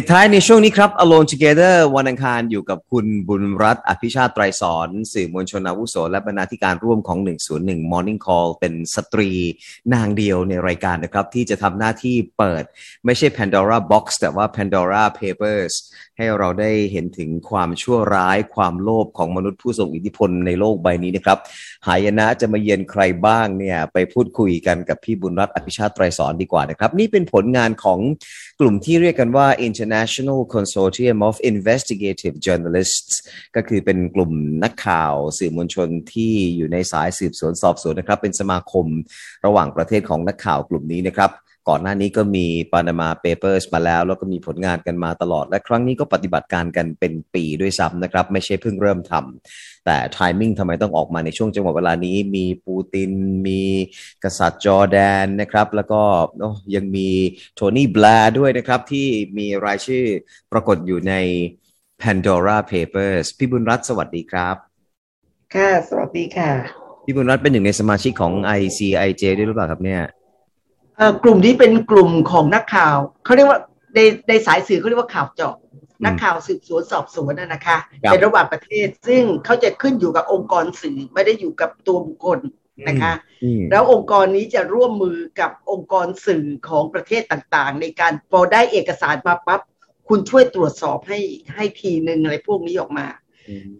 [0.00, 7.18] ปิดท้ายในช่วงนี้ครับ Alone Together วันอังคารอยู่กับคุณบุญรัตน์อภิชาติไตรสอนสื่อมวลชนอาวุโส และบรรณาธิการร่วมของ
[7.54, 9.30] 101 Morning Call เป็นสตรี
[9.94, 12.64] นางเดียวในรายการนะครับ ที่จะทำหน้าที่เปิด
[13.04, 15.74] ไม่ใช่ Pandora Box แต่ว่า Pandora Papers
[16.18, 21.38] ให้เราได้เห็นถึงความชั่วร้ายความโลภของมนุษย์ผู้ทรงอิทธิพลในโลกใบนี้นะครับ
[21.86, 27.98] หายนะจะมาเยือนใครบ้างเนี่ยไปพูดคุยกันกับพี่บุญรัตน์อภิชาติไตรสอนดีกว่านะครับ นี่เป็นผลงานของ
[28.60, 33.14] กลุ่มที่เรียกกันว่า International Consortium of Investigative Journalists
[33.56, 34.32] ก็คือเป็นกลุ่ม
[34.64, 38.86] นักข่าวสื่อมวลชนที่อยู่ในสายสืบสวนสอบสวนนะครับ เป็นสมาคม
[39.46, 41.32] ระหว่างประเทศของนักข่าวกลุ่มนี้นะครับ
[41.68, 53.10] ก่อนหน้านี้ก็มี Panama Papers มาแล้ว แล้วก็มีผลงานกันมาตลอด และครั้งนี้ก็ปฏิบัติการกันเป็นปีด้วยซ้ำนะครับ ไม่ใช่เพิ่งเริ่มทำแต่ทามมิ่งทำไมต้องออกมาในช่วงจังหวะเวลานี้ มีปูติน
[53.46, 53.62] มี
[54.24, 56.00] กษัตริย์จอร์แดนนะครับ แล้วก็
[56.74, 57.08] ยังมี
[57.54, 59.06] โทนี่แบร์ด้วยนะครับ ที่
[59.38, 60.04] มีรายชื่อ
[60.52, 61.14] ปรากฏอยู่ใน
[62.02, 64.56] Pandora Papers พี่บุญรัตน์สวัสดีครับ
[65.54, 66.50] ค่ะ สวัสดีค่ะ
[67.04, 70.17] พี่บุญรัตน์เป็นหนึ่งในสมาชิกของ ICIJ ด้วยหรือเปล่าครับเนี่ยเอ่อ
[71.22, 73.58] กลุ่มนี้เป็นกลุ่มของนักข่าวเขาเรียกว่า
[73.94, 75.56] ในในสายสื่อเขาเรียกว่าข่าวเจาะ
[76.04, 82.38] นักข่าวสืบสวนสอบสวนนะนะคะครับเป็นระหว่างประเทศ ซึ่งเขาจะขึ้นอยู่กับองค์กรสื่อไม่ได้อยู่กับตัวบุคคล
[82.88, 83.12] นะคะ
[83.44, 89.60] อืมแล้วองค์กรนี้จะร่วมมือกับองค์กรสื่อของประเทศต่างๆ ในการพอได้เอกสารมาปั๊บ
[90.08, 91.20] คุณช่วยตรวจสอบให้
[91.54, 93.06] ให้ทีหนึ่งอะไรพวกนี้ออกมา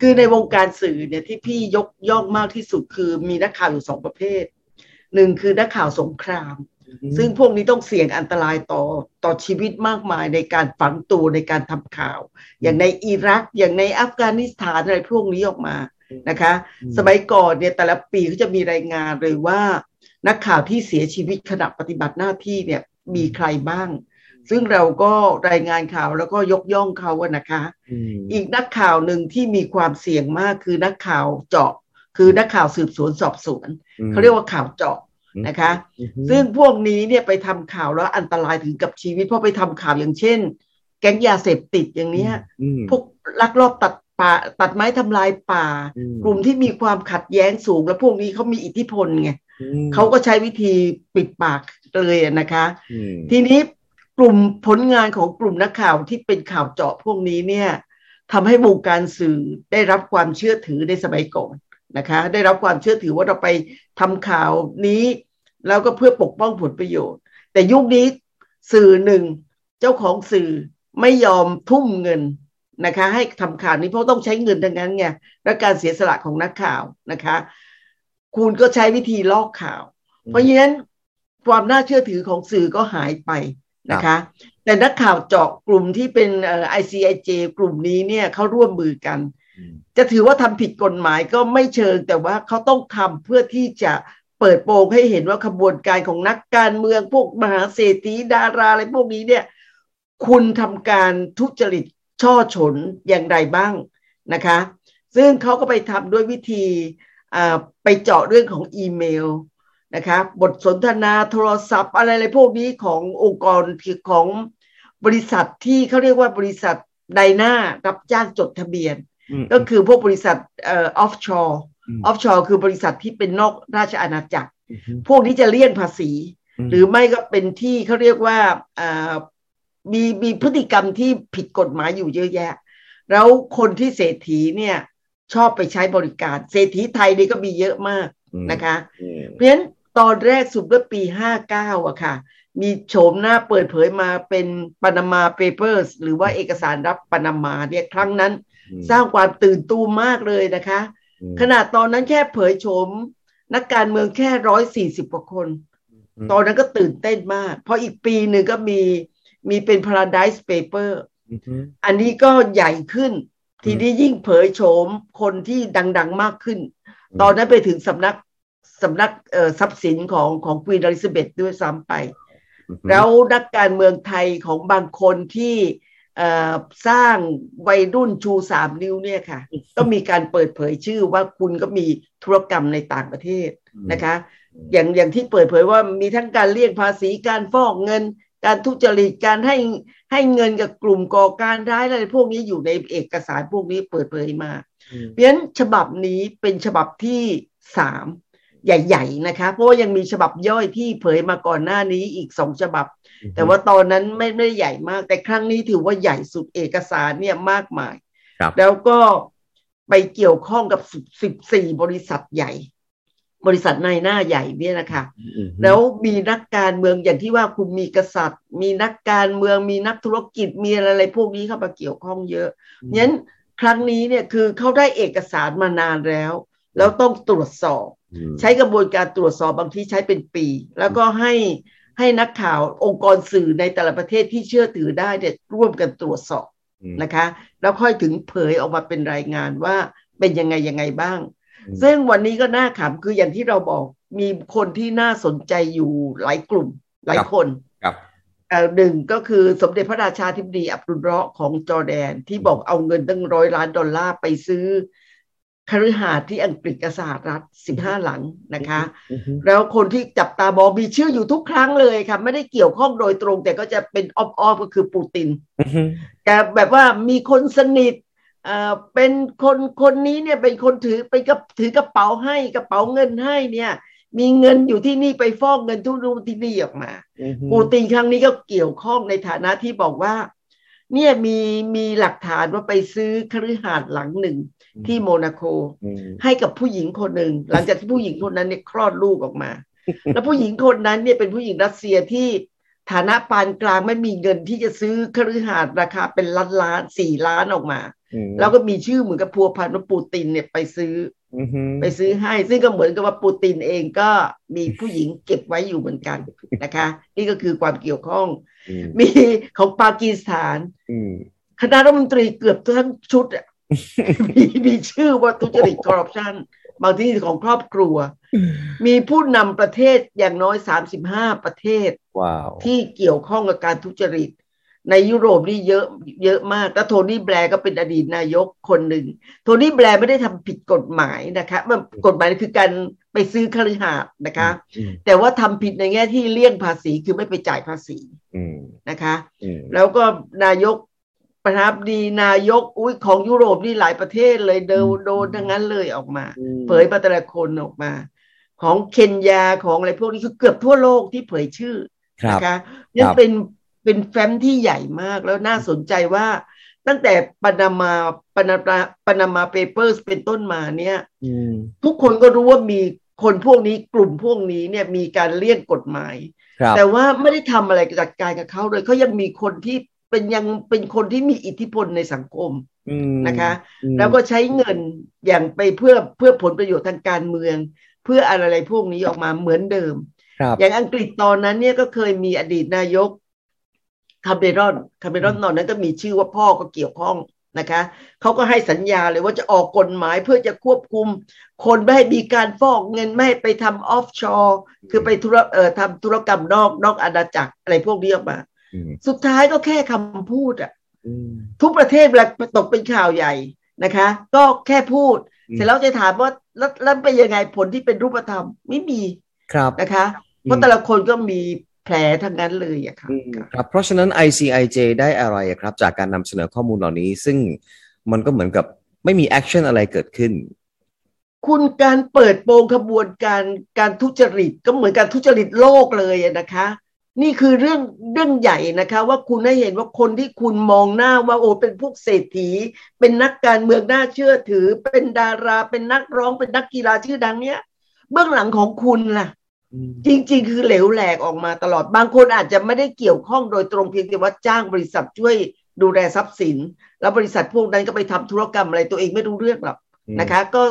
[0.00, 4.44] คือในวงการสื่อเนี่ยที่พี่ยกย่องมากที่สุดคือมีนักข่าวอยู่สองประเภท
[5.14, 6.54] หนึ่งคือนักข่าวสงคราม
[7.16, 8.82] ซึ่งพวกนี้ต้องเสี่ยงอันตรายต่อ
[9.24, 12.20] ต่อชีวิตมากมายในการฝังตัวในการทำข่าว
[12.62, 15.76] อย่างในอิรักอย่างในอัฟกานิสถานอะไรพวกนี้ออกมา
[16.28, 19.60] นะคะอืมสมัยก่อนเนี่ยแต่ละปีเขาจะมีรายงานเลยว่า
[20.28, 22.82] นักข่าวที่เสียชีวิตขณะปฏิบัติหน้าที่เนี่ย
[23.14, 23.88] มีใครบ้าง
[24.50, 25.12] ซึ่งเราก็
[25.50, 27.62] รายงานข่าวแล้วก็ยกย่องเขาอะนะคะ
[28.16, 31.72] มอีกนักข่าวหนึ่งที่มีความเสี่ยงมากคือนักข่าวเจาะ
[32.16, 33.68] คือนักข่าวสืบสวนสอบสวน
[34.10, 34.98] เขาเรียกว่าข่าวเจาะ
[35.46, 40.38] นะคะอืมซึ่งพวกนี้เนี่ยไปทำข่าวแล้วอันตรายถึงกับชีวิต เพราะไปทำข่าวอย่างเช่น
[41.00, 43.02] แก๊งยาเสพติดอย่างเนี้ยอืมพวก
[43.40, 45.66] ลักลอบตัดป่าตัดไม้ทำลายป่า
[45.98, 49.30] อืมกลุ่มที่มีความขัดแย้งสูง แล้วพวกนี้เขามีอิทธิพลไง
[49.60, 50.72] อืมเขาก็ใช้วิธี
[51.14, 51.60] ปิดปาก
[52.06, 53.58] เลยอะนะคะอืมทีนี้
[54.18, 54.36] กลุ่ม
[54.66, 57.68] ผลงานของกลุ่มนักข่าวที่เป็นข่าวเจาะพวกนี้เนี่ย
[58.32, 59.38] ทำให้วงการสื่อ
[59.72, 61.54] ได้รับความเชื่อถือในสมัยก่อน
[61.96, 63.48] นะคะ ได้รับความเชื่อถือว่าเราไป
[64.00, 64.52] ทำข่าว
[64.86, 65.04] นี้
[65.66, 67.20] แล้วก็เพื่อปกป้องผลประโยชน์
[67.52, 68.04] แต่ยุคนี้
[68.72, 69.22] สื่อหนึ่ง
[69.80, 70.50] เจ้าของสื่อ
[71.00, 72.22] ไม่ยอมทุ่มเงิน
[72.84, 75.04] นะคะ ให้ทำข่าวนี้เพราะต้องใช้เงินดังนั้นไง
[75.44, 76.82] และการเสียสละของนักข่าว
[77.12, 77.36] นะคะ
[78.36, 79.82] คุณก็ใช้วิธีลอกข่าว
[80.28, 80.72] เพราะฉะนั้น
[81.46, 83.30] ความน่าเชื่อถือของสื่อก็หายไป
[83.92, 84.16] นะคะ
[84.64, 87.28] แต่นักข่าวเจาะกลุ่มที่เป็นเอ่อ ICIJ
[87.58, 89.47] กลุ่มนี้เนี่ยเขาร่วมมือกันอืม
[89.96, 93.92] จะถือว่าทำผิดกฎหมายก็ไม่เชิง แต่ว่าเขาต้องทำเพื่อที่จะ
[94.40, 99.44] เปิดโปงให้เห็นว่าขบวนการของนักการเมืองพวกมหาเศรษฐีดาราอะไรพวกนี้เนี่ย
[100.26, 101.84] คุณทำการทุจริต
[102.22, 102.74] ช่อฉน
[103.08, 103.74] อย่างไรบ้าง
[104.32, 104.58] นะคะ
[105.16, 106.64] ซึ่งเขาก็ไปทำด้วยวิธี
[107.84, 109.26] ไปเจาะเรื่องของอีเมล
[109.94, 113.62] นะคะบทสนทนาโทรศัพท์อะไรอะไรพวกนี้ขององค์กร
[114.10, 114.26] ของ
[115.04, 116.76] บริษัทที่เขาเรียกว่าบริษัท
[117.14, 117.52] ไดนา
[117.86, 118.96] รับจ้างจดทะเบียน
[119.52, 121.58] ก็คือพวกบริษัทเอ่อ offshore อื
[121.98, 126.10] ม offshore คือบริษัทที่เป็นนอกราชอาณาจักรอืมพวกนี้จะเลี่ยงภาษีอื
[126.66, 128.38] มหรือไม่ก็เป็นที่เขาเรียกว่า
[128.80, 129.14] อ่า
[129.92, 132.52] มีมีพฤติกรรมที่ผิดกฎหมายอยู่เยอะแยะ
[133.10, 133.26] แล้ว
[133.58, 134.76] คนที่เศรษฐีเนี่ย
[135.34, 139.62] ชอบไปใช้บริการ เศรษฐีไทยนี่ก็มีเยอะมากอืมนะคะอืมเพราะฉะนั้น
[139.98, 141.02] ตอนแรกสุดเมื่อปี
[141.44, 142.14] 59อะค่ะ
[142.60, 144.46] มีโฉมหน้าเปิดเผยมาเป็น
[144.82, 148.32] Panama Papers หรือว่าเอกสารลับปานามาเนี่ยครั้งนั้น
[148.90, 150.80] สร้างความตื่นตูมมากเลยนะคะ
[151.22, 152.88] อืมขนาดตอนนั้นแค่เผยโฉม
[153.54, 155.48] นักการเมืองแค่ร้อยสี่สิบกว่าคน
[156.30, 158.80] ตอนนั้นก็ตื่นเต้นมาก เพราะอีกปีหนึ่งก็มี
[159.50, 160.90] มีเป็น Paradise Paper
[161.30, 163.12] อืมอืมอันนี้ก็ใหญ่ขึ้น
[163.64, 164.86] ทีนี้ยิ่งเผยโฉม
[165.20, 165.60] คนที่
[165.98, 166.58] ดัง ๆมากขึ้น
[167.20, 168.16] ตอนนั้นไปถึงสำนัก
[168.82, 171.92] สำนักเอ่อทรัพย์สินของของควีนเอลิซาเบธด้วยซ้ำไป
[172.68, 175.87] อืมแล้วนักการเมืองไทยของบางคนที่เอ่อ
[176.86, 177.16] สร้าง
[177.68, 179.40] วัยรุ่นชูสามนิ้วเนี่ยค่ะ
[179.76, 181.86] ก็มีการเปิดเผยชื่อว่าคุณก็มี
[182.24, 183.50] ธุรกรรมในต่างประเทศ
[183.92, 184.14] นะคะ
[184.72, 188.02] อย่างอย่างที่เปิดเผยว่ามีทั้งการเลี่ยงภาษีการฟอกเงิน
[188.44, 189.56] การทุจริตการให้
[190.12, 194.52] ให้เงินกับกลุ่มก่อการร้ายอะไรพวกนี้อยู่ในเอกสารพวกนี้เปิดเผยมา
[194.92, 197.22] อืมเพราะฉะนั้นฉบับนี้เป็นฉบับที่
[197.78, 198.06] สาม
[198.64, 202.86] ใหญ่ ๆ นะคะ เพราะว่ายังมีฉบับย่อยที่เผยมาก่อนหน้านี้อีกสองฉบับ
[203.34, 207.94] แต่ว่าตอนนั้นไม่ไม่ใหญ่มาก แต่ครั้งนี้ถือว่าใหญ่สุดเอกสารเนี่ยมากมาย
[208.58, 208.98] แล้วก็
[209.88, 210.80] ไปเกี่ยวข้องกับ
[211.22, 212.52] สิบสี่บริษัทใหญ่
[213.46, 215.02] บริษัทในหน้าใหญ่เนี่ยนะคะ
[215.62, 222.48] แล้วมีนักการเมืองอย่างที่ว่าคุณมีกษัตริย์ มีนักการเมืองมีนักธุรกิจมีอะไรพวกนี้เข้ามาเกี่ยวข้องเยอะ
[222.96, 223.12] งั้น
[223.60, 226.32] ครั้งนี้เนี่ยคือเขาได้เอกสารมานานแล้ว
[226.76, 227.86] แล้วต้องตรวจสอบ
[228.40, 230.46] ใช้กระบวนการตรวจสอบบางที่ใช้เป็นปี
[230.78, 231.32] แล้วก็ให้
[231.98, 236.46] ให้นักข่าวองค์กรสื่อในแต่ละประเทศที่เชื่อถือได้เนี่ยร่วมกันตรวจสอบ
[237.02, 237.26] นะคะ
[237.60, 239.76] แล้วค่อยถึงเผยออกมาเป็นรายงานว่า
[240.18, 241.20] เป็นยังไงยังไงบ้าง
[241.82, 243.84] ซึ่งวันนี้ก็น่าขำคืออย่างที่เราบอก
[244.20, 245.92] มีคนที่น่าสนใจอยู่
[246.22, 246.68] หลายกลุ่ม
[247.06, 247.46] หลายคน
[247.84, 247.96] ครับ
[248.76, 254.66] หนึ่งก็คือสมเด็จพระราชาธิบดีอับดุลเราะของจอร์แดนที่บอกเอาเงินตั้งร้อยล้านดอลลาร์ไปซื้อ
[255.70, 258.22] คฤหาสน์ที่อังกฤษกับสหรัฐสิบห้าหลัง
[258.54, 258.80] นะคะ
[259.46, 265.28] แล้วคนที่จับตามองมีชื่ออยู่ทุกครั้งเลยค่ะ ไม่ได้เกี่ยวข้องโดยตรง แต่ก็จะเป็นอ้อมๆก็คือปูติน
[266.24, 267.94] แต่แบบว่ามีคนสนิท
[268.94, 269.12] เป็น
[269.42, 273.72] คนคนนี้เนี่ยเป็นคนถือไปกับถือกระเป๋าให้กระเป๋าเงินให้เนี่ย
[274.18, 276.90] มีเงินอยู่ที่นี่ไปฟอกเงินทุกรูที่นี่ออกมา
[277.52, 280.14] ปูตินครั้งนี้ก็เกี่ยวข้องในฐานะที่บอกว่า
[280.94, 281.38] เนี่ยมี
[281.76, 284.36] มีหลักฐานว่าไปซื้อคฤหาสน์หลังหนึ่ง
[284.86, 285.42] ที่โมนาโก
[286.22, 289.50] ให้กับผู้หญิงคนหนึ่ง หลังจากที่ผู้หญิงคนนั้นเนี่ยคลอดลูกออกมา
[290.12, 292.28] แล้วผู้หญิงคนนั้นเนี่ยเป็นผู้หญิงรัสเซียที่
[292.92, 297.80] ฐานะปานกลางไม่มีเงินที่จะซื้อคฤหาสน์ราคาเป็นล้านล้านสี่ล้านออกมา
[298.38, 300.92] แล้วก็มีชื่อเหมือนกับพัวพันว่าปูตินเนี่ยไปซื้อ
[301.80, 304.10] ไปซื้อให้ ซึ่งก็เหมือนกับว่าปูตินเองก็
[304.56, 306.18] มีผู้หญิงเก็บไว้อยู่เหมือนกัน
[306.62, 306.86] นะคะ
[307.16, 308.26] นี่ก็คือความเกี่ยวข้อง
[308.98, 309.08] มี
[309.58, 310.58] ของปากีสถาน
[311.60, 313.26] คณะรัฐมนตรีเกือบทั้งชุด
[314.28, 316.34] มีมีชื่อว่าทุจริตคอร์รัปชัน
[316.82, 317.96] บางที่ของครอบครัว
[318.86, 321.90] มีผู้นำประเทศอย่างน้อยสามสิบห้าประเทศ
[322.20, 322.48] wow.
[322.64, 324.30] ที่เกี่ยวข้องกับการทุจริต
[324.90, 325.86] ในยุโรปนี่เยอะ
[326.24, 329.06] เยอะมากแล้วโทนี่แบร์ก็เป็นอดีตนายกคนหนึ่ง
[329.44, 332.70] โทนี่แบร์ไม่ได้ทำผิดกฎหมายนะคะมันกฎหมายคือการ
[333.12, 334.48] ไปซื้อคฤหาสน์นะคะ
[335.04, 337.98] แต่ว่าทำผิดในแง่ที่เลี่ยงภาษีคือไม่ไปจ่ายภาษี
[338.90, 339.14] นะคะ
[339.74, 340.04] แล้วก็
[340.44, 340.76] นายก
[341.44, 346.24] ประธานาธิบดีนายกอุ้ยของยุโรปนี่หลายประเทศเลยเดินโดนทั้งนั้นเลยออกมา
[346.66, 347.92] เผยมาแต่ละคนออกมา
[348.62, 351.76] ของเคนยาของอะไรพวกนี้คือเกือบทั่วโลกที่เผยชื่อ
[352.30, 352.56] นะคะ
[352.94, 353.30] นี่เป็น
[353.88, 356.26] เป็นแฟ้มที่ใหญ่มากแล้วน่าสนใจว่า
[356.86, 357.12] ตั้งแต่
[357.44, 357.92] ปนามา
[358.36, 358.56] ปนา
[359.06, 360.98] ปนามาเปเปอร์สเป็นต้นมาเนี่ย
[361.84, 362.80] ทุกคนก็รู้ว่ามี
[363.22, 366.16] คนพวกนี้กลุ่มพวกนี้เนี่ยมีการเลี่ยงกฎหมาย
[366.76, 369.76] แต่ว่าไม่ได้ทำอะไรจัดการกับเขาเลยเขายังมีคนที่
[370.10, 372.52] เป็นยังเป็นคนที่มีอิทธิพลในสังคม
[373.26, 373.52] นะคะ
[373.98, 374.78] แล้วก็ใช้เงิน
[375.26, 377.56] อย่างไปเพื่อเพื่อผลประโยชน์ทางการเมือง
[378.04, 379.94] เพื่ออะไรพวกนี้ออกมาเหมือนเดิม
[380.58, 383.10] อย่างอังกฤษตอนนั้นเนี่ยก็เคยมีอดีตนายก
[384.26, 387.16] คาเมรอนคาเมรอนตอนนั้นก็มีชื่อว่าพ่อก็เกี่ยวข้อง
[387.58, 387.80] นะคะ
[388.20, 391.06] เขาก็ให้สัญญาเลยว่าจะออกกฎหมายเพื่อจะควบคุม
[391.64, 394.58] คนไม่ให้มีการฟอกเงินไม่ให้ไปทำ offshore
[394.90, 398.36] คือไปธุรเอ่อทำธุรกรรมนอกนอกราชอาณาจักรอะไรพวกนี้ออกมา
[399.06, 400.70] สุดท้ายก็แค่คำพูดอะ
[401.62, 402.26] ทุกประเทศเวลา
[402.56, 403.32] ตกเป็นข่าวใหญ่
[403.84, 405.16] นะคะ ก็แค่พูด
[405.54, 409.00] เสร็จแล้วจะถามว่าแล้วแล้วเป็นยังไงผลที่เป็นรูปธรรมไม่มี
[409.52, 410.04] ครับนะคะ
[410.44, 411.40] เพราะแต่ละคนก็มี
[411.88, 413.10] แผลทั้งนั้นเลยอะครับ
[413.54, 417.36] ครับเพราะฉะนั้น ICIJ ได้อะไรครับ จากการนำเสนอข้อมูลเหล่านี้ ซึ่ง
[418.10, 418.64] มันก็เหมือนกับ
[419.04, 420.32] ไม่มี action อะไรเกิดขึ้น
[421.46, 423.42] คุณการเปิดโปงขบวนการ
[423.78, 426.66] การทุจริตก็เหมือนการทุจริตโลกเลยนะคะ
[427.22, 427.80] นี่คือเรื่อง
[428.12, 432.50] เรื่องใหญ่นะคะ ว่าคุณได้เห็นว่าคนที่คุณมองหน้าว่าโอ้เป็นพวกเศรษฐี
[432.98, 437.58] เป็นนักการเมืองน่าเชื่อถือ เป็นดาราเป็นนักร้องเป็นนักกีฬาชื่อดังเนี้ย
[438.12, 439.28] เบื้องหลังของคุณล่ะ
[440.06, 445.36] จริง ๆ คือเหลวแหลกออกมาตลอดบางคนอาจจะไม่ได้เกี่ยวข้องโดยตรงเพียงแต่ว่าจ้างบริษัทช่วย
[445.82, 446.56] ดูแลทรัพย์สิน
[447.00, 449.78] แล้วบริษัทพวกนั้นก็ไปทำธุรกรรมอะไรตัวเองไม่รู้เรื่องหรอก
[450.20, 450.62] นะคะ ก็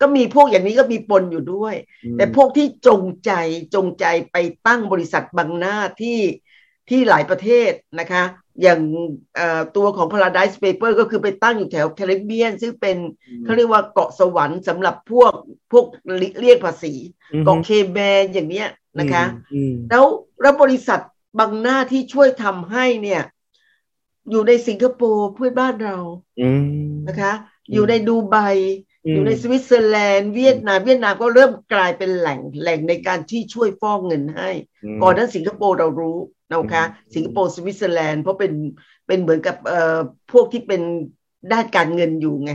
[0.00, 1.74] ก็มีพวกอย่างนี้ก็มีปนอยู่ด้วย
[2.18, 3.32] แต่พวกที่จงใจ
[3.74, 4.36] จงใจไป
[4.66, 6.18] ตั้งบริษัทบางหน้าที่
[6.88, 8.22] ที่หลายประเทศนะคะ
[8.62, 8.80] อย่าง
[9.76, 12.96] ตัวของ Paradise Paper ก็คือไปตั้งอยู่แถวแคริบเบียน ซึ่งเป็น
[13.44, 15.32] เขาเรียกว่าเกาะสวรรค์สำหรับพวก
[15.72, 15.84] พวก
[16.40, 16.94] เลี่ยงภาษี
[17.44, 17.98] เกาะเคย์แมน
[18.32, 19.24] อย่างเนี้ยนะคะ
[19.90, 20.04] แล้ว
[20.42, 21.00] แล้วบริษัท
[21.38, 23.22] บังหน้าที่ช่วยทำให้เนี่ย
[24.30, 25.98] อยู่ในสิงคโปร์เพื่อนบ้านเรา
[27.08, 27.32] นะคะ
[27.72, 28.36] อยู่ในดูไบ
[29.12, 34.50] อยู่ในสวิตเซอร์แลนด์เวียดนามเวียดนามก็เริ่มกลายเป็นแหล่งแหล่งในการที่ช่วยฟอกเงินให้
[35.02, 36.18] ก่อนนั้นสิงคโปร์เรารู้
[36.50, 36.84] นะคะ
[37.14, 38.52] สิงคโปร์สวิตเซอร์แลนด์เพราะเป็น
[39.06, 39.98] เป็นเหมือนกับเอ่อ
[40.32, 40.82] พวกที่เป็น
[41.52, 42.52] ด้านการเงินอยู่ไง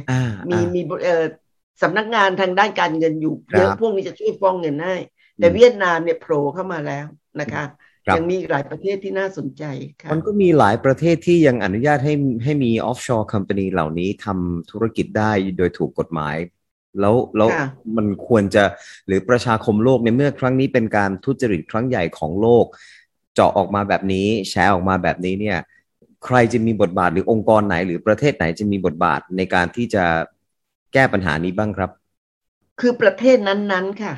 [0.49, 1.23] มีมีเอ่อ
[1.81, 4.95] สำนักงานทางด้านการเงินอยู่เยอะพวกนี้จะช่วยฟอกเงินให้
[5.37, 7.05] แต่เวียดนามเนี่ยโผล่เข้ามาแล้ว
[7.41, 7.63] นะคะ
[8.07, 9.63] ครับยังมีอีกหลายประเทศที่น่าสนใจ
[10.01, 16.37] ค่ะมันก็มีหลายประเทศที่ยังอนุญาตให้ให้มี offshore company เหล่านี้ทำธุรกิจได้โดยถูกกฎหมาย
[16.99, 17.67] แล้วแล้วค่ะ
[17.97, 18.63] มันควรจะ
[19.07, 22.65] หรือประชาคมโลกในเมื่อครั้งนี้เป็นการทุจริตครั้งใหญ่ของโลก
[23.33, 25.57] เจาะออกมาแบบนี้แชร์ออกมาแบบนี้เนี่ย
[26.25, 30.03] ใครจะมีบทบาทหรือองค์กรไหนหรือประเทศไหนจะมีบทบาทในการที่จะ
[30.93, 31.91] แก้ปัญหานี้บ้างครับ
[32.79, 34.13] คือประเทศนั้นๆค่ะ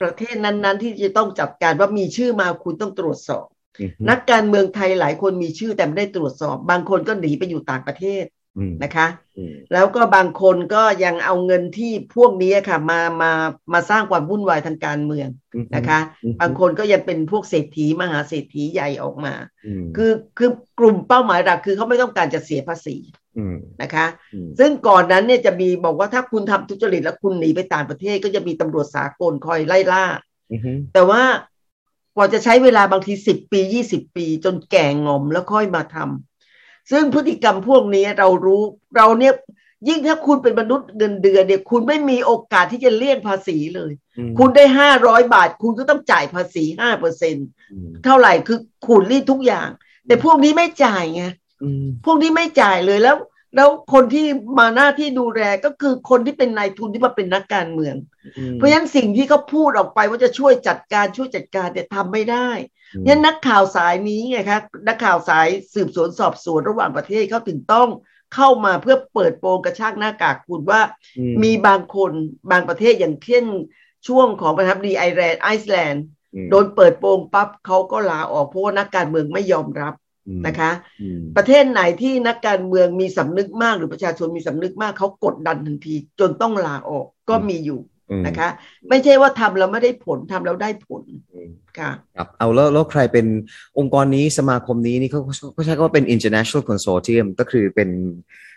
[0.00, 3.46] ประเทศนั้นๆ ที่จะต้องจัดการว่ามีชื่อมาคุณต้องตรวจสอบ
[3.80, 8.37] อืมนักการเมืองไทยหลายคนมีชื่อแต่ไม่ได้ตรวจสอบ บางคนก็หนีไปอยู่ต่างประเทศอืม
[8.82, 9.06] นะคะ
[9.38, 13.32] อืมแล้วก็บางคนก็ยังเอาเงินที่พวกนี้ค่ะ มามา
[13.72, 15.28] มาสร้างความวุ่นวายทางการเมือง
[15.76, 19.34] นะคะอืมบางคนก็ยังเป็นพวกเศรษฐีมหาเศรษฐีใหญ่ออกมา
[19.66, 22.96] อืมคือคือกลุ่มเป้าหมายหลักคือเขาไม่ต้องการจะเสียภาษี
[23.38, 30.04] อืมนะคะอืมซึ่งก่อนนั้นเนี่ยจะมีบอกว่าถ้าคุณทำทุจริตแล้วคุณหนีไปต่างประเทศก็จะมีตำรวจสากลคอยไล่ล่า
[30.52, 31.22] อืมแต่ว่า
[32.16, 36.27] กว่าจะใช้เวลาบางทีสิบปียี่สิบปี จนแก่งอมแล้วค่อยมาทำ
[36.90, 38.62] ซึ่งพฤติกรรมพวกนี้เรารู้
[38.96, 39.34] เราเนี่ย
[39.88, 47.36] ยิ่งถ้าคุณเป็นมนุษย์เดือนเดือนเนี่ยคุณไม่มีโอกาสที่จะเลี่ยงภาษีเลยอืมคุณได้ห้าร้อยบาท คุณก็ต้องจ่ายภาษีห้าเปอร์เซ็น
[47.72, 49.68] อืมเท่าไหร่คือขูดรีดทุกอย่าง
[50.06, 51.24] แต่พวกนี้ไม่จ่ายไง
[51.62, 53.16] อืมพวกนี้ไม่จ่ายเลยแล้ว
[53.58, 54.26] แล้วคนที่
[54.58, 57.96] มาหน้าที่ดูแลก็คือคนที่เป็นนายทุนที่มาเป็นนักการเมือง
[58.54, 67.88] เพราะฉะนั้นสิ่งที่เขาพูดออกไปว่าจะช่วยจัดการช่วยจัดการเนี่ยทำไม่ได้เพราะฉะนั้นนักข่าวสายนี้ไงครับนักข่าวสายสืบสวนสอบสวนระหว่างประเทศเขาถึงต้อง
[68.34, 70.80] เข้ามาเพื่อเปิดโปงกระชากหน้ากากคุณว่า
[71.18, 72.12] อืมีบางคน
[72.50, 73.44] บางประเทศอย่างเช่น
[74.06, 80.07] ช่วงของประธานาธิบดีไอร์แลนด์ไอซ์แลนด์อืมโดนเปิดโปงปั๊บเขาก็ลาออกเพราะว่านักการเมืองไม่ยอมรับอืม
[80.46, 80.70] นะคะ
[81.00, 88.48] อืมประเทศไหนที่นักการเมืองมีสำนึกมากหรือประชาชนมีสำนึกมากเขากดดันทันที จนต้องลาออกก็มีอยู่อืม นะคะ
[88.88, 91.02] ไม่ใช่ว่าทำแล้วไม่ได้ผลทำแล้วได้ผล
[91.34, 93.26] อืมค่ะครับเอาแล้วแล้วใครเป็น
[93.78, 95.20] องค์กรนี้สมาคมนี้นี่เขา
[95.54, 97.88] เขาใช้คำว่าเป็น international consortium ก็คือเป็น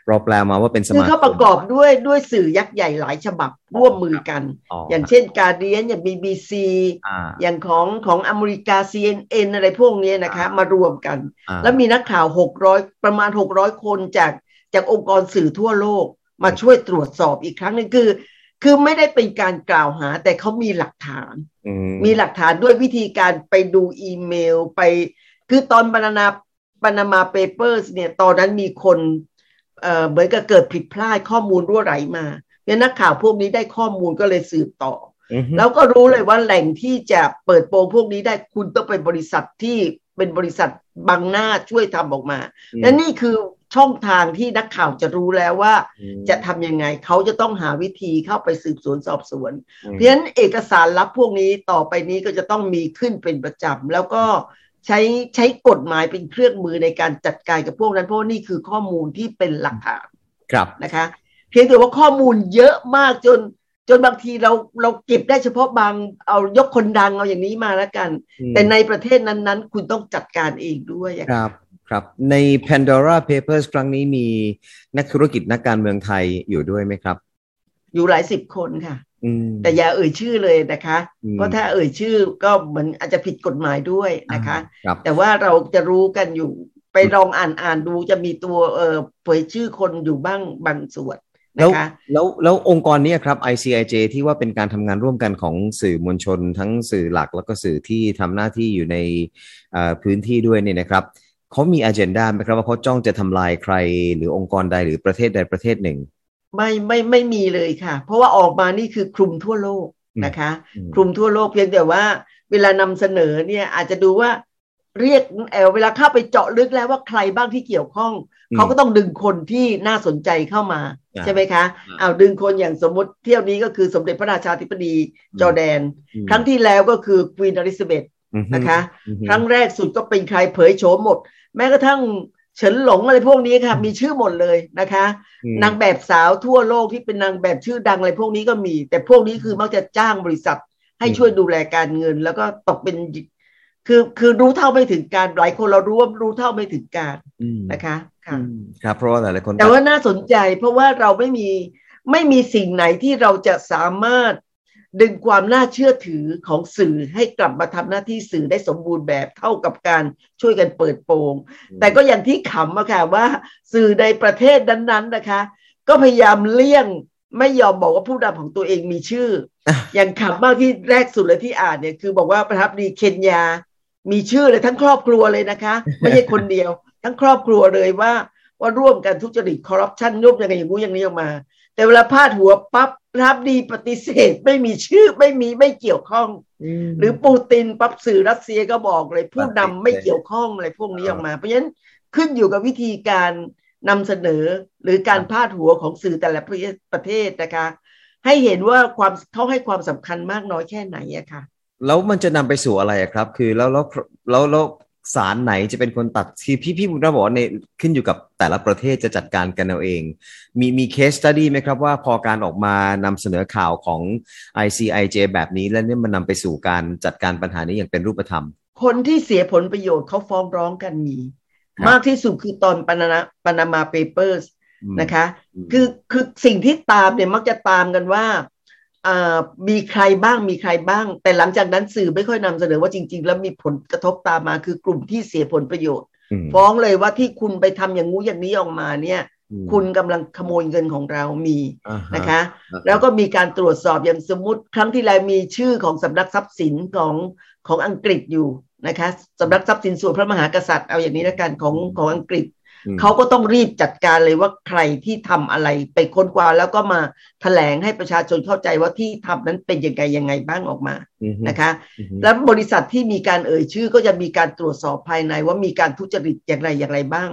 [0.07, 4.41] เราแปลมาว่าเป็นสคือมาคเขามประกอบด้วยด้วยสื่อยักษ์ใหญ่หลายฉบับร่วมมือกัน
[4.89, 6.51] อย่างเช่นการเดียนอย่าง BBC
[7.07, 11.17] อ่าอย่างของของอเมริกา CNN อะไรพวกนี้นะคะอ่ามมารวมกัน
[11.49, 12.25] อ่าแล้วมีนักข่าว
[12.65, 14.31] 600 ประมาณ 600 คนจาก
[14.73, 16.05] จากองค์กรสื่อทั่วโลก
[16.43, 18.09] มาช่วยตรวจสอบอีกครั้งหนึงคือ
[18.63, 21.33] คือไม่ได้เป็นการกล่าวหา แต่เขามีหลักฐาน
[21.67, 21.73] อื
[22.05, 24.81] มีหลักฐานด้วยวิธีการไปดูอีเมลไป
[25.49, 26.27] คือตอนบรรณา
[26.83, 28.99] บรรณามาเปเปอร์สเนี่ยตอนนั้นมีคน
[29.81, 32.25] เอ่อเหมือนกับเกิดผิดพลาดข้อมูลรั่วไหลมา
[32.65, 34.93] เนี่ยนักข่าวพวกนี้ได้ข้อมูลก็เลยสืบต่อ
[35.33, 39.77] อืมแล้วก็รู้เลยว่าแหล่งที่จะเปิดโปงพวกนี้ได้คุณต้องเป็นบริษัทที่
[40.17, 40.69] เป็นบริษัท
[41.09, 42.39] บังหน้าช่วยทำออกมา
[42.81, 43.35] และนี่คือ
[43.75, 49.51] ช่องทางที่นักข่าวจะรู้แล้วว่าอืมจะทำยังไงเขาจะต้องหาวิธีเข้าไปสืบสวนสอบสวน
[49.85, 54.23] อืมเพราะฉะนั้นเอกสารลับพวกนี้ต่อไปนี้ก็จะต้องมีขึ้นเป็นประจำแล้วก็
[54.87, 54.99] ใช้
[55.35, 60.05] ใช้กฎหมายเป็นเครื่องมือในการจัดการกับพวกนั้นเพราะว่านี่คือข้อมูลที่เป็นหลักฐาน
[60.51, 61.05] ครับนะคะ
[61.51, 63.39] เพียงแต่ว่าข้อมูลเยอะมากจน
[63.89, 64.51] จนบางทีเรา
[64.81, 65.93] เราเก็บได้เฉพาะบาง
[66.27, 68.09] เอายกคนดังเอาอย่างนี้มาแล้วกัน
[68.41, 71.51] อืมแต่ในประเทศนั้นๆ คุณต้องจัดการเองด้วยอะครับ
[71.91, 72.35] ครับใน
[72.67, 74.27] Pandora Papers ครั้งนี้มี
[74.97, 77.17] นักธุรกิจนักการเมืองไทยอยู่ด้วยไหมครับ
[77.93, 78.95] อยู่หลายสิบคนค่ะ
[79.25, 86.51] อืมแต่อย่าเอ่ยชื่อเลยนะคะอืมเพราะถ้าเอ่ยชื่อก็เหมือนอาจจะผิดกฎหมายด้วยนะคะครับแต่ว่าเราจะรู้กันอยู่
[86.93, 91.17] ไปลองอ่านอ่านดูจะมีตัวเอ่อเผยชื่อคนอยู่บ้างบางส่วน
[91.57, 98.97] แล้วนะคะแล้วแล้วองค์กรเนี้ครับ ICIJ ที่ว่าเป็นการทำงานร่วมกันของสื่อมวลชน ทั้งสื่อหลักแล้วก็สื่อที่ทำหน้าที่อยู่ใน
[99.71, 101.03] เอ่อพื้นที่ด้วยเนี่ยนะครับ
[101.51, 103.75] เขามี a เจนดาไหมครับว่าเขาจ้องจะทำลายใคร
[104.15, 105.97] หรือองค์กรใดหรือประเทศใดประเทศหนึ่ง
[106.55, 109.87] ไม่ไม่ไม่มีเลยค่ะ เพราะว่าออกมานี่คือคลุมทั่วโลก
[110.25, 112.03] นะคะอืมคลุมทั่วโลกเพียงแต่ว่า
[112.51, 114.29] เวลานำเสนอเนี่ยอาจจะดูว่า
[115.01, 118.13] เรียกเออเวลาเข้าไปเจาะลึกแล้วว่าใครบ้างที่เกี่ยวข้อง
[118.51, 120.81] อืมเขาก็ต้องดึงคนที่น่าสนใจเข้ามา
[121.15, 125.79] อ่าใช่ไหมคะอ่าเอาดึงคนอย่างสมมติเที่ยวนี้ก็คือสมเด็จพระราชาธิบดีอืมจอร์แดน
[126.15, 128.03] อืมครั้งที่แล้วก็คือควีนอลิซาเบธ
[128.33, 131.17] อืมนะคะอืมครั้งแรกสุดก็เป็นใครเผยโฉมหมด
[131.55, 132.01] แม้กระทั่ง
[132.57, 135.05] เฉินหลงอะไรพวกนี้ค่ะ มีชื่อหมดเลยนะคะ
[135.45, 140.57] อืมนางแบบสาวทั่วโลกที่เป็นนางแบบชื่อดังอะไรพวกนี้ก็มี แต่พวกนี้คือมักจะจ้างบริษัท
[140.99, 142.97] ให้ช่วยดูแลการเงิน แล้วก็ตกเป็น
[143.87, 147.95] คือคือรู้เท่าไม่ถึงการหลายคนเรารู้ว่ารู้เท่าไม่ถึงการอืมนะคะ
[148.27, 151.49] ค่ะอืมครับเพราะว่าหลายๆคนแต่ว่าน่าสนใจ เพราะว่าเราไม่มี
[152.11, 154.33] ไม่มีสิ่งไหนที่เราจะสามารถ
[154.99, 160.03] ดึงความน่าเชื่อถือของสื่อให้กลับมาทำหน้าที่สื่อได้สมบูรณ์แบบเท่ากับการ
[160.41, 161.33] ช่วยกันเปิดโปง
[161.79, 163.25] แต่ก็อย่างที่ขำอะค่ะว่า
[163.73, 165.41] สื่อในประเทศนั้นๆนะคะ
[165.87, 166.87] ก็พยายามเลี่ยง
[167.39, 169.29] ไม่ยอมบอกว่าผู้นำของตัวเองมีชื่อ
[169.95, 173.43] อย่างขำมากที่แรกสุดเลยที่อ่านเนี่ยคือบอกว่าประทับดีเคนยา
[174.11, 176.69] มีชื่อเลยทั้งครอบครัวเลยนะคะ ไม่ใช่คนเดียว
[177.03, 178.13] ทั้งครอบครัวเลยว่า
[178.61, 181.29] ว่าร่วมกันทุจริตคอร์รัปชันยุบยังไงอย่างงู้อย่างนี้ออกมา
[181.75, 182.89] แต่เวลาพาดหัวปั๊บ
[183.21, 186.29] รับดีปฏิเสธไม่มีชื่อไม่มีไม่เกี่ยวข้อง
[186.99, 191.69] หรือปูตินปั๊บสื่อรัสเซียก็บอกเลย ผู้นำไม่เกี่ยวข้องอะไรพวกนี้ออกมา เพราะฉะนั้น
[192.15, 193.31] ขึ้นอยู่กับวิธีการ
[193.89, 194.43] นำเสนอ
[194.83, 196.41] หรือการพาดหัวของสื่อแต่ละ
[196.93, 197.67] ประเทศนะคะ
[198.25, 201.41] ให้เห็นว่าความเขาให้ความสำคัญมากน้อยแค่ไหนอะค่ะ
[201.85, 203.85] แล้วมันจะนำไปสู่อะไรครับ คือแล้วแล้ว
[204.29, 204.65] แล้วแล้ว
[205.15, 207.41] ศาลไหนจะเป็นคนตัดคือพี่พี่บุญบอกว่าใน
[207.81, 210.01] ขึ้นอยู่กับแต่ละประเทศจะจัดการกันเอาเอง
[210.59, 214.01] มีมีเคสตัดดี้ไหมครับว่าพอการออกมานำเสนอข่าวของ
[214.65, 218.45] ICIJ แบบนี้แล้วเนี่ยมันนำไปสู่การจัดการปัญหานี้อย่างเป็นรูปธรรม
[218.83, 221.17] คนที่เสียผลประโยชน์เขาฟ้องร้องกันมี
[221.87, 224.43] มากที่สุดคือตอนปานาปานามาเปเปอร์ส
[225.01, 225.25] นะคะ
[225.71, 228.25] คือคือสิ่งที่ตามเนี่ยมักจะตามกันว่า
[229.67, 236.07] มีใครบ้างมีใครบ้าง แต่หลังจากนั้นสื่อไม่ค่อยนำเสนอว่าจริง ๆ แล้วมีผลกระทบตามมาคือกลุ่มที่เสียผลประโยชน์
[236.53, 239.21] ฟ้องเลยว่าที่คุณไปทำอย่างงู้อย่างนี้ออกมาเนี่ย
[239.71, 241.59] คุณกำลังขโมยเงินของเรามี
[242.15, 242.39] นะคะ
[242.85, 247.15] แล้วก็มีการตรวจสอบอย่างสมมติครั้งที่แล้วมีชื่อของสำนักทรัพย์สินของ
[247.67, 248.47] ของอังกฤษอยู่
[248.87, 249.07] นะคะ
[249.41, 252.45] สำนักทรัพย์สินส่วนพระมหากษัตริย์เอาอย่างนี้ละกันของของอังกฤษ
[252.99, 257.01] เขาก็ต้องรีบจัดการเลยว่าใครที่ทำอะไรไปค้นคว้าแล้วก็มา
[257.41, 260.95] แถลงให้ประชาชนเข้าใจว่าที่ทำนั้นเป็นยังไงยังไงบ้างออกมา
[261.47, 261.69] นะคะ
[262.23, 267.31] แล้วบริษัทที่มีการเอ่ยชื่อก็จะมีการตรวจสอบภายในว่ามีการทุจริตอย่างไรอย่างไรบ้าง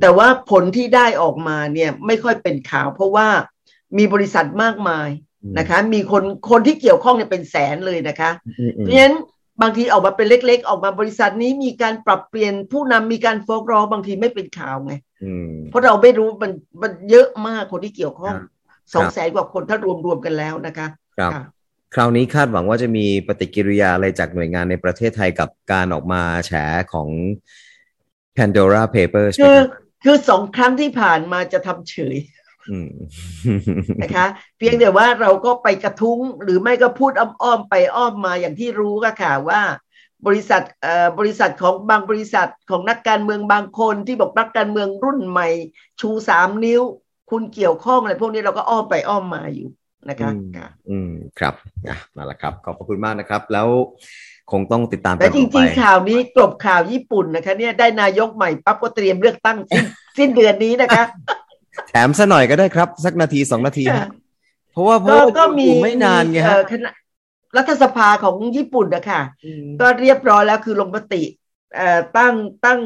[0.00, 3.28] แต่ว่าผลที่ได้ออกมาเนี่ยไม่ค่อยเป็นข่าว เพราะว่า
[3.98, 5.08] มีบริษัทมากมาย
[5.58, 8.30] นะคะ มีคนคนที่เกี่ยวข้องเนี่ยเป็นแสนเลยนะคะ
[8.74, 9.16] เพราะฉะนั้น
[9.62, 14.92] บางทีออกมาเป็นเล็ก ๆ ออกมาบริษัทนี้มีการปรับเปลี่ยนผู้นำมีการฟ้องร้องบางทีไม่เป็นข่าวไง
[15.70, 16.52] เพราะเราไม่รู้มัน
[16.82, 18.34] มันเยอะมากคนที่เกี่ยวข้อง
[18.94, 20.86] สองแสนกว่าคนถ้ารวมรวมกันแล้วนะคะ
[21.18, 21.32] ครับ
[21.94, 26.52] คราวนี้คาดหวังว่าจะมีปฏิกิริยาอะไรจากหน่วยงานในประเทศไทยกับการออกมาแฉ
[26.92, 27.08] ของ
[28.36, 29.60] Pandora Papers คือ
[30.04, 32.16] คือสองครั้งที่ผ่านมาจะทำเฉย
[34.02, 34.26] นะคะ
[34.58, 39.60] เพียงแต่ว่าเราก็ไปกระทุ้งหรือไม่ก็พูดอ้อมๆไปอ้อมมาอย่างที่รู้ก็ค่ะว่า
[40.26, 45.48] บริษัทเอ่อบริษัทของบางบริษัทของนักการเมืองบางคนที่บอกนักการเมืองรุ่นใหม่
[46.00, 46.82] ชูสามนิ้ว
[47.30, 49.68] คุณเกี่ยวข้องอะไรพวกนี้เราก็อ้อมไปอ้อมมาอยู่
[50.08, 50.30] นะคะ
[50.88, 51.54] อืมครับ
[51.88, 53.68] อะมาแล้วครับ ขอบพระคุณมากนะครับ แล้ว
[54.52, 59.58] คงต้องติดตามแต่จริงๆ ข่าวนี้กลบข่าวญี่ปุ่นนะคะ เนี่ยได้นายกใหม่ปั๊บก็เตรียมเลือกตั้ง
[60.18, 61.04] สิ้นเดือนนี้นะคะ
[61.88, 63.84] แถมซะหน่อยก็ได้ครับ สักนาทีสองนาที
[64.72, 66.56] เพราะว่าเพราะก็มีไม่นานไงฮะ
[67.56, 69.22] รัฐสภาของญี่ปุ่นนะคะ
[69.80, 71.22] ก็เรียบร้อยแล้วคือลงมติ
[72.18, 72.80] ตั้งตั้ง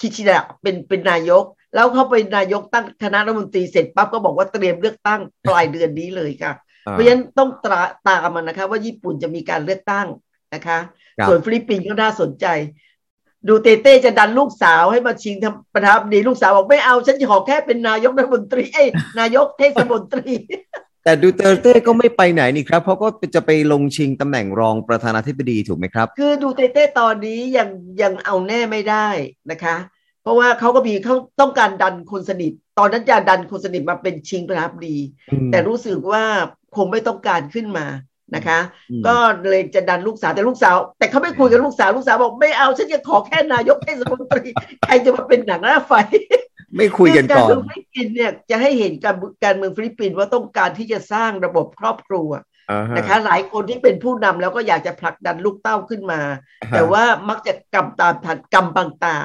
[0.00, 6.52] คิชิดะเป็นเป็นนายก แล้วเขาไปนายกตั้งคณะรัฐมนตรีเสร็จปั๊บก็บอกว่าเตรียมเลือกตั้งปลายเดือนนี้เลยค่ะ
[6.82, 10.06] เพราะฉะนั้นต้องตามตามมันนะคะ ว่าญี่ปุ่นจะมีการเลือกตั้ง
[10.54, 10.78] นะคะ
[11.28, 12.46] ส่วนฟิลิปปินส์ก็น่าสนใจ
[13.48, 18.84] ดูเตร์เตจะดันลูกสาวให้มาชิงทำประธานาธิบดีลูกสาวบอกไม่เอา ฉันจะขอแค่เป็นนายกรัฐมนตรีเอ้
[19.18, 20.32] นายกเทศมนตรี
[21.04, 27.68] แต่ดูเตร์เตก็ไม่ไปไหนนี่ครับ เพราะก็จะไปลงชิงตำแหน่งรองประธานาธิบดีถูกไหมครับ คือดูเตร์เตตอนนี้ยัง
[28.02, 29.08] ยังเอาแน่ไม่ได้
[29.50, 29.76] นะคะ
[30.22, 34.98] เพราะว่าเขาก็มีเขาต้องการดันคนสนิท ตอนนั้นจะดันคนสนิทมาเป็นชิงประธานาธิบดี
[35.50, 36.24] แต่รู้สึกว่า
[36.76, 37.86] คงไม่ต้องการขึ้นมา
[38.34, 38.58] นะคะ
[39.06, 39.16] ก็
[39.50, 44.48] เลยจะดันลูกสาวแต่ลูกสาว แต่เขาไม่คุยกับลูกสาวลูกสาวบอกไม่เอาฉันจะขอแค่นายกเทศมนตรี
[44.84, 45.92] ใครจะมาเป็นหนังหน้าไฟ
[46.76, 52.28] ไม่คุยกันก่อนการเมืองฟิลิปปินส์เนี่ยจะให้เห็นการการเมืองฟิลิปปินส์ว่าต้องการที่จะสร้างระบบครอบครัว
[52.96, 56.20] นะคะหลายคนที่เป็นผู้นำแล้วก็อยากจะผลักดันลูกเต้าขึ้นมา
[56.70, 59.16] แต่ว่ามักจะกำตามทันกำบังตา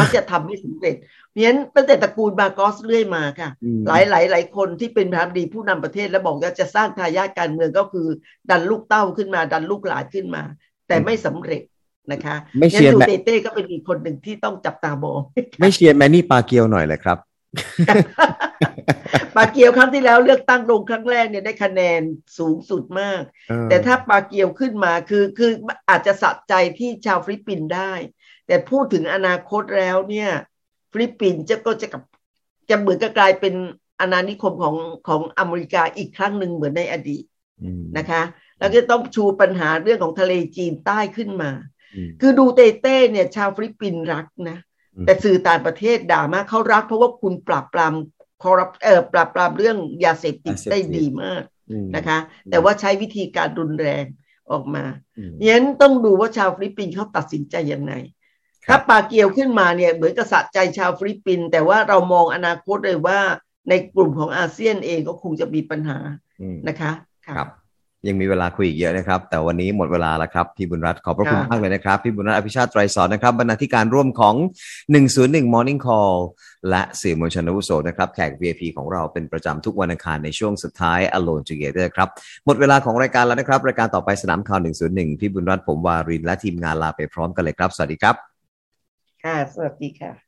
[0.00, 0.96] มักจะทำไม่สำเร็จ
[1.38, 3.50] เพราะฉะนั้นตั้งแต่ตระกูลบากอสเรื่อยมาค่ะ
[3.88, 8.06] หลายหลายหลายคนที่เป็นประธานดีผู้นำประเทศแล้วบอกว่าจะสร้างทายาทการเมืองก็คือ
[8.50, 10.42] ดันลูกเต้าขึ้นมาดันลูกหลานขึ้นมา
[10.88, 11.62] แต่ไม่สำเร็จ
[12.12, 15.20] นะคะไม่เชียร์เต้เต้ก็เป็นอีกคนหนึ่งที่ต้องจับตามอง
[15.60, 17.18] ไม่เชียร์แมนนี่ปาเกียวหน่อยเลยครับ
[19.36, 22.00] ปาเกียวครั้งที่แล้วเลือกตั้งลงครั้งแรกเนี่ยได้คะแนน
[22.38, 23.22] สูงสุดมาก
[23.68, 25.50] แต่ถ้าปาเกียวขึ้นมาคือคือ
[25.90, 27.92] อาจจะสะใจที่ชาวฟิลิปปินส์ได้
[28.46, 30.30] แต่พูดถึงอนาคตแล้วเนี่ย
[30.92, 32.02] ฟิลิปปินส์จะก็จะกับ
[32.70, 33.54] จะเหมือนกับกลายเป็น
[34.00, 34.76] อาณานิคมของ
[35.08, 37.24] ของอเมริกาอีกครั้งหนึ่งเหมือนในอดีต
[37.98, 38.22] นะคะ
[38.58, 41.50] แล้วก็ต้องชูปัญหาเรื่องของทะเลจีนใต้ขึ้นมา
[42.20, 44.58] คือดูเตร์เตเนี่ย ชาวฟิลิปปินส์รักนะ
[45.04, 47.94] แต่สื่อต่างประเทศด่ามากเขารักเพราะว่าคุณปราบปราม
[48.42, 51.42] คอรัปเออปราบปรามเรื่องยาเสพติดได้ดีมาก
[51.96, 52.18] นะคะ
[52.50, 54.04] แต่ว่าใช้วิธีการรุนแรง
[54.50, 54.84] ออกมา
[55.48, 57.92] งั้นต้องดูว่าชาวฟิลิปปินส์เขาตัดสินใจยังไง
[58.68, 63.18] ถ้าปาเกียวขึ้นมาเนี่ยเหมือนกับสะใจชาวฟิลิปปินส์แต่ว่าเรามองอนาคตเลยว่า
[63.68, 65.98] ในกลุ่มของอาเซียนเองก็คงจะมีปัญหา
[66.68, 66.90] นะคะ
[67.28, 67.48] ครับ
[68.08, 74.34] ยังมีเวลาคุยอีกเยอะนะครับ แต่วันนี้หมดเวลาแล้วครับ พี่บุญรัตน์ขอบพระคุณค่ะมากเลยนะครับ พี่บุญรัตน์อภิชาติไตรสรณ์นะครับบรรณาธิการร่วมของ
[74.94, 76.16] 101 Morning Call
[76.70, 82.08] และสื่อมวลชนอาวุโสนะครับแขก VIP ของเราเป็นประจำทุกวันอังคารในช่วงสุดท้าย Alone Together ครับ
[82.46, 88.27] หมดเวลาของรายการแล้วนะครับ รายการต่อไปสนามข่าว 101 พี่บุญรัตน์ผมวารินทร์และทีมงานลาไปพร้อมกันเลยครับ สวัสดีครับ
[89.22, 90.27] ค่ะสวัสดีค่ะ